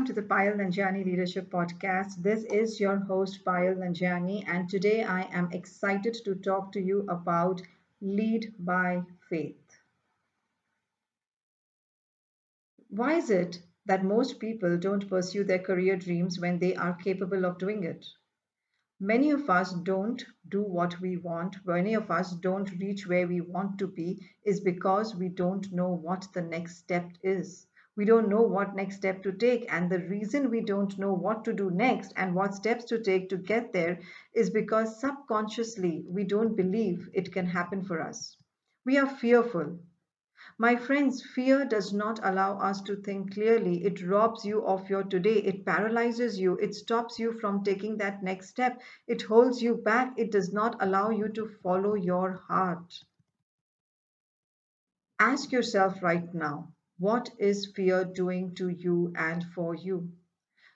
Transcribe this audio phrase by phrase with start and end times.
[0.00, 2.22] welcome to the Payal Nanjiani Leadership Podcast.
[2.22, 7.04] This is your host, Payal Nanjiani, and today I am excited to talk to you
[7.06, 7.60] about
[8.00, 9.60] Lead by Faith.
[12.88, 17.44] Why is it that most people don't pursue their career dreams when they are capable
[17.44, 18.06] of doing it?
[19.00, 23.42] Many of us don't do what we want, many of us don't reach where we
[23.42, 27.66] want to be, is because we don't know what the next step is
[28.00, 31.44] we don't know what next step to take and the reason we don't know what
[31.44, 34.00] to do next and what steps to take to get there
[34.32, 38.38] is because subconsciously we don't believe it can happen for us.
[38.86, 39.80] We are fearful.
[40.56, 43.84] My friends fear does not allow us to think clearly.
[43.84, 45.36] It robs you of your today.
[45.36, 46.56] It paralyzes you.
[46.56, 48.80] It stops you from taking that next step.
[49.08, 50.14] It holds you back.
[50.16, 52.94] It does not allow you to follow your heart.
[55.18, 60.12] Ask yourself right now what is fear doing to you and for you?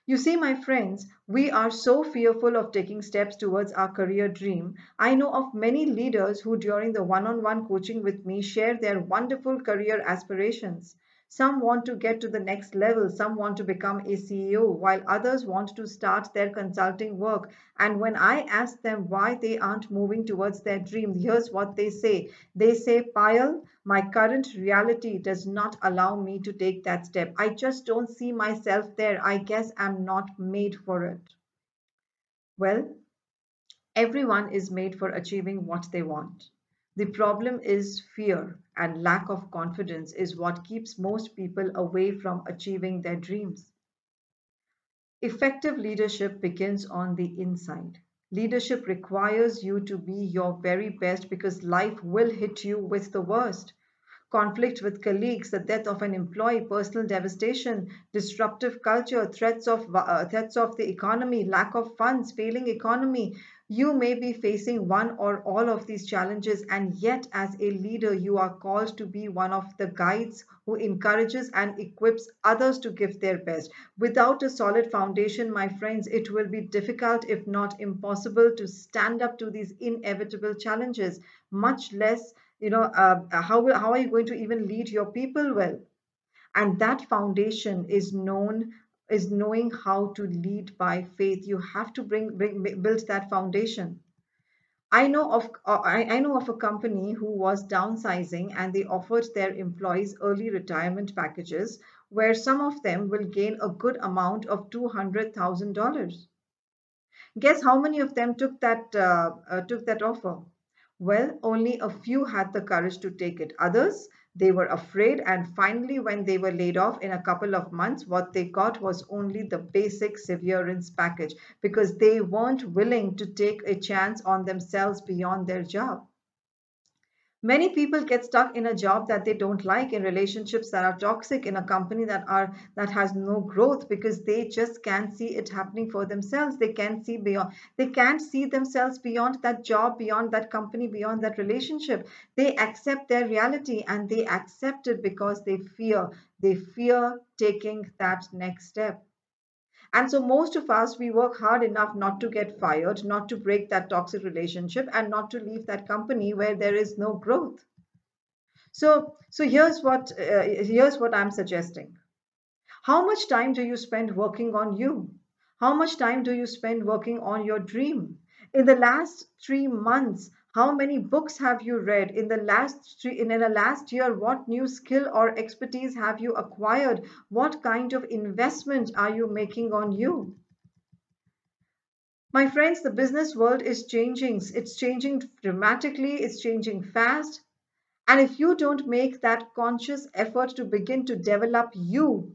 [0.07, 4.75] You see, my friends, we are so fearful of taking steps towards our career dream.
[4.97, 8.77] I know of many leaders who, during the one on one coaching with me, share
[8.79, 10.95] their wonderful career aspirations.
[11.37, 15.03] Some want to get to the next level, some want to become a CEO, while
[15.05, 17.51] others want to start their consulting work.
[17.77, 21.89] And when I ask them why they aren't moving towards their dream, here's what they
[21.89, 27.35] say They say, Payal, my current reality does not allow me to take that step.
[27.37, 29.19] I just don't see myself there.
[29.21, 31.33] I guess I'm not made for it.
[32.57, 32.95] Well,
[33.93, 36.49] everyone is made for achieving what they want.
[36.95, 42.43] The problem is fear and lack of confidence is what keeps most people away from
[42.47, 43.71] achieving their dreams.
[45.21, 47.99] Effective leadership begins on the inside.
[48.31, 53.19] Leadership requires you to be your very best because life will hit you with the
[53.21, 53.73] worst.
[54.31, 60.25] Conflict with colleagues, the death of an employee, personal devastation, disruptive culture, threats of uh,
[60.29, 63.35] threats of the economy, lack of funds, failing economy,
[63.67, 68.13] you may be facing one or all of these challenges, and yet, as a leader,
[68.13, 72.91] you are called to be one of the guides who encourages and equips others to
[72.91, 73.71] give their best.
[73.97, 79.21] Without a solid foundation, my friends, it will be difficult, if not impossible, to stand
[79.21, 81.19] up to these inevitable challenges,
[81.51, 85.53] much less, you know, uh, how, how are you going to even lead your people
[85.53, 85.79] well?
[86.55, 88.73] And that foundation is known
[89.09, 91.47] is knowing how to lead by faith.
[91.47, 94.01] You have to bring, bring build that foundation.
[94.91, 99.25] I know of uh, I, know of a company who was downsizing and they offered
[99.35, 101.79] their employees early retirement packages
[102.09, 106.27] where some of them will gain a good amount of $200,000.
[107.37, 110.41] Guess how many of them took that uh, uh, took that offer?
[110.99, 113.53] Well, only a few had the courage to take it.
[113.59, 117.71] Others they were afraid, and finally, when they were laid off in a couple of
[117.71, 123.25] months, what they got was only the basic severance package because they weren't willing to
[123.25, 126.07] take a chance on themselves beyond their job.
[127.41, 130.97] Many people get stuck in a job that they don't like, in relationships that are
[130.97, 135.35] toxic, in a company that are that has no growth because they just can't see
[135.35, 136.57] it happening for themselves.
[136.57, 137.53] They can't see beyond.
[137.77, 142.07] They can't see themselves beyond that job, beyond that company, beyond that relationship.
[142.35, 146.09] They accept their reality and they accept it because they fear.
[146.39, 149.05] They fear taking that next step.
[149.95, 153.37] And so most of us, we work hard enough not to get fired, not to
[153.37, 157.63] break that toxic relationship, and not to leave that company where there is no growth.
[158.73, 160.41] So, so here's what uh,
[160.73, 161.95] here's what I'm suggesting.
[162.83, 165.11] How much time do you spend working on you?
[165.61, 168.19] How much time do you spend working on your dream?
[168.53, 173.19] In the last three months, how many books have you read in the last three,
[173.19, 174.17] in the last year?
[174.17, 177.01] What new skill or expertise have you acquired?
[177.27, 180.33] What kind of investment are you making on you?
[182.31, 184.41] My friends, the business world is changing.
[184.55, 187.41] It's changing dramatically, it's changing fast.
[188.07, 192.33] And if you don't make that conscious effort to begin to develop you,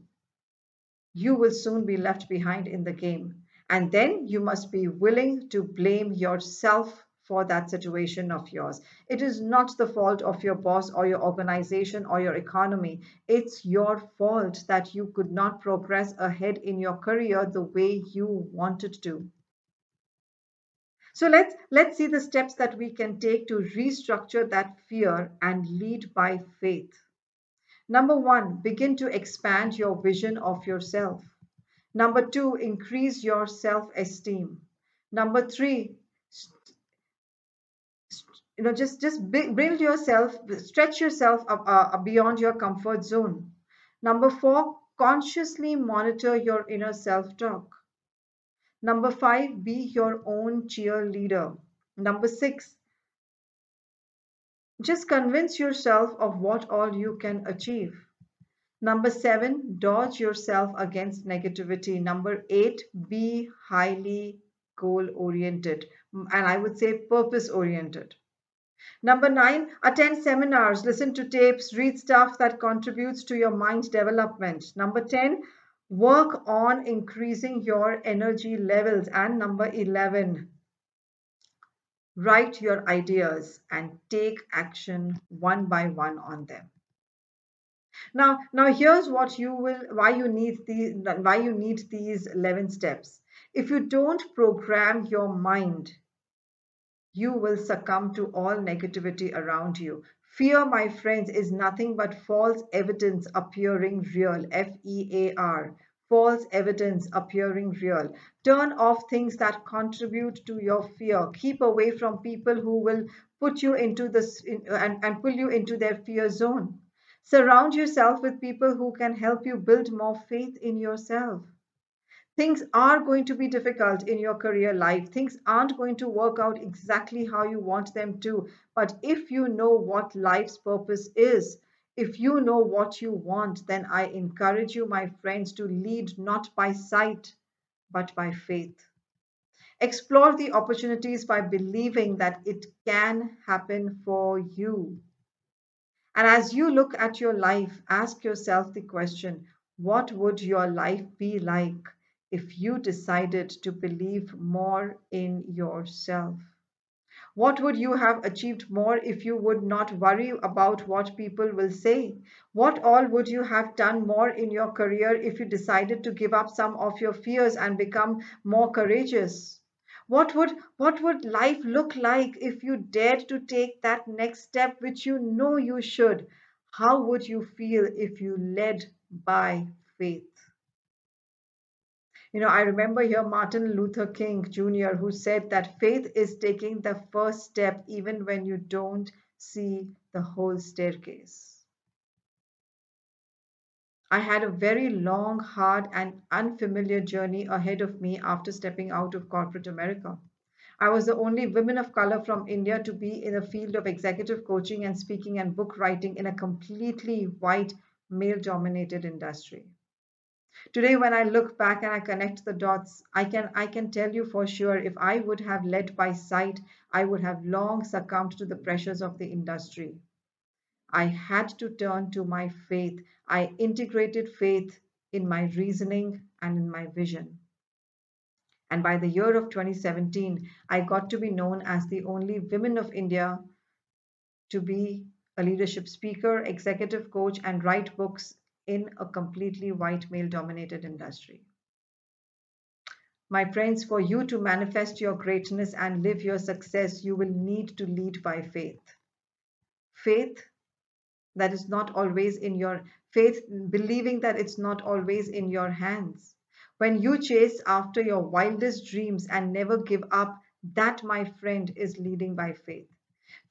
[1.15, 3.45] you will soon be left behind in the game.
[3.67, 8.81] And then you must be willing to blame yourself for that situation of yours.
[9.07, 13.01] It is not the fault of your boss or your organization or your economy.
[13.27, 18.27] It's your fault that you could not progress ahead in your career the way you
[18.51, 19.29] wanted to.
[21.13, 25.67] So let's let's see the steps that we can take to restructure that fear and
[25.67, 26.93] lead by faith.
[27.89, 31.21] Number 1, begin to expand your vision of yourself.
[31.93, 34.61] Number 2, increase your self-esteem.
[35.11, 35.97] Number 3,
[38.61, 43.51] you know just just build yourself stretch yourself up, uh, beyond your comfort zone
[44.09, 47.75] number four Consciously monitor your inner self talk.
[48.83, 51.57] Number five, be your own cheerleader.
[51.97, 52.75] Number six,
[54.79, 57.99] just convince yourself of what all you can achieve.
[58.79, 61.99] Number seven, dodge yourself against negativity.
[61.99, 64.37] Number eight, be highly
[64.75, 68.13] goal oriented and I would say purpose oriented.
[69.03, 74.65] Number nine, attend seminars, listen to tapes, read stuff that contributes to your mind development.
[74.75, 75.41] Number 10,
[75.89, 79.07] work on increasing your energy levels.
[79.07, 80.49] And number 11,
[82.15, 86.69] write your ideas and take action one by one on them
[88.13, 92.69] now now here's what you will why you need these why you need these 11
[92.69, 93.21] steps
[93.53, 95.91] if you don't program your mind
[97.13, 100.03] you will succumb to all negativity around you
[100.37, 105.75] fear my friends is nothing but false evidence appearing real f e a r
[106.11, 108.13] false evidence appearing real.
[108.43, 111.29] Turn off things that contribute to your fear.
[111.33, 113.05] Keep away from people who will
[113.39, 116.81] put you into this in, and, and pull you into their fear zone.
[117.23, 121.43] Surround yourself with people who can help you build more faith in yourself.
[122.37, 125.09] Things are going to be difficult in your career life.
[125.09, 128.47] Things aren't going to work out exactly how you want them to.
[128.73, 131.57] But if you know what life's purpose is,
[131.97, 136.55] if you know what you want, then I encourage you, my friends, to lead not
[136.55, 137.35] by sight,
[137.91, 138.79] but by faith.
[139.81, 145.01] Explore the opportunities by believing that it can happen for you.
[146.15, 149.47] And as you look at your life, ask yourself the question
[149.77, 151.87] what would your life be like
[152.31, 156.39] if you decided to believe more in yourself?
[157.35, 161.69] What would you have achieved more if you would not worry about what people will
[161.69, 162.17] say?
[162.53, 166.33] What all would you have done more in your career if you decided to give
[166.33, 169.59] up some of your fears and become more courageous?
[170.07, 174.81] What would what would life look like if you dared to take that next step
[174.81, 176.27] which you know you should?
[176.69, 179.67] How would you feel if you led by
[179.97, 180.50] faith?
[182.33, 186.79] You know, I remember here Martin Luther King Jr., who said that faith is taking
[186.79, 191.65] the first step even when you don't see the whole staircase.
[194.09, 199.13] I had a very long, hard, and unfamiliar journey ahead of me after stepping out
[199.13, 200.17] of corporate America.
[200.79, 203.87] I was the only woman of color from India to be in the field of
[203.87, 207.73] executive coaching and speaking and book writing in a completely white,
[208.09, 209.65] male dominated industry.
[210.73, 214.13] Today, when I look back and I connect the dots, I can I can tell
[214.13, 216.59] you for sure if I would have led by sight,
[216.91, 219.99] I would have long succumbed to the pressures of the industry.
[220.93, 223.03] I had to turn to my faith.
[223.27, 224.79] I integrated faith
[225.11, 227.39] in my reasoning and in my vision.
[228.69, 232.77] And by the year of 2017, I got to be known as the only women
[232.77, 233.39] of India
[234.49, 235.05] to be
[235.37, 238.35] a leadership speaker, executive coach, and write books
[238.67, 241.41] in a completely white male dominated industry.
[243.29, 247.77] My friends, for you to manifest your greatness and live your success, you will need
[247.77, 248.81] to lead by faith.
[249.93, 250.43] Faith
[251.35, 256.35] that is not always in your faith, believing that it's not always in your hands.
[256.77, 260.41] When you chase after your wildest dreams and never give up,
[260.73, 262.89] that, my friend, is leading by faith.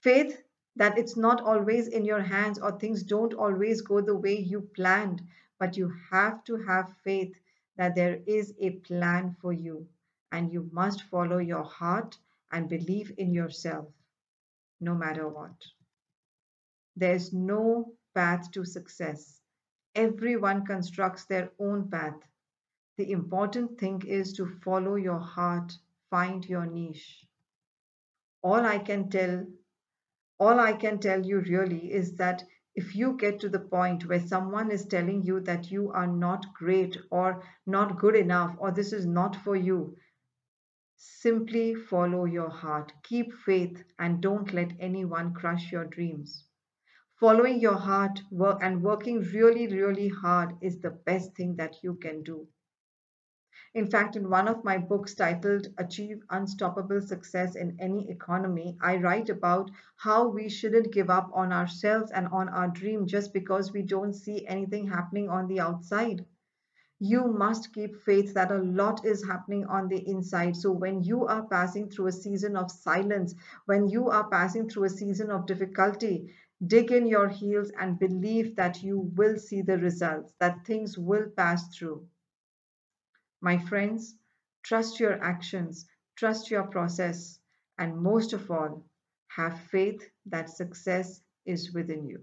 [0.00, 0.42] Faith
[0.76, 4.62] that it's not always in your hands or things don't always go the way you
[4.74, 5.22] planned,
[5.58, 7.34] but you have to have faith
[7.76, 9.86] that there is a plan for you
[10.32, 12.18] and you must follow your heart
[12.52, 13.86] and believe in yourself
[14.80, 15.56] no matter what.
[16.96, 19.40] There's no path to success.
[19.94, 22.18] Everyone constructs their own path.
[22.96, 25.72] The important thing is to follow your heart,
[26.10, 27.26] find your niche.
[28.42, 29.46] All I can tell
[30.40, 32.42] all I can tell you really is that
[32.74, 36.54] if you get to the point where someone is telling you that you are not
[36.54, 39.96] great or not good enough or this is not for you,
[40.96, 42.92] simply follow your heart.
[43.02, 46.46] Keep faith and don't let anyone crush your dreams.
[47.18, 51.96] Following your heart work and working really, really hard is the best thing that you
[51.96, 52.48] can do.
[53.72, 58.96] In fact, in one of my books titled Achieve Unstoppable Success in Any Economy, I
[58.96, 63.72] write about how we shouldn't give up on ourselves and on our dream just because
[63.72, 66.26] we don't see anything happening on the outside.
[66.98, 70.56] You must keep faith that a lot is happening on the inside.
[70.56, 73.34] So, when you are passing through a season of silence,
[73.66, 76.32] when you are passing through a season of difficulty,
[76.66, 81.30] Dig in your heels and believe that you will see the results, that things will
[81.30, 82.06] pass through.
[83.40, 84.16] My friends,
[84.62, 87.38] trust your actions, trust your process,
[87.78, 88.84] and most of all,
[89.28, 92.20] have faith that success is within you.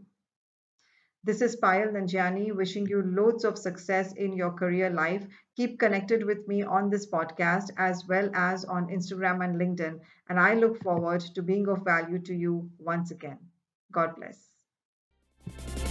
[1.24, 5.28] This is Payal Nanjiani wishing you loads of success in your career life.
[5.56, 10.00] Keep connected with me on this podcast as well as on Instagram and LinkedIn.
[10.30, 13.40] And I look forward to being of value to you once again.
[13.92, 15.87] God bless.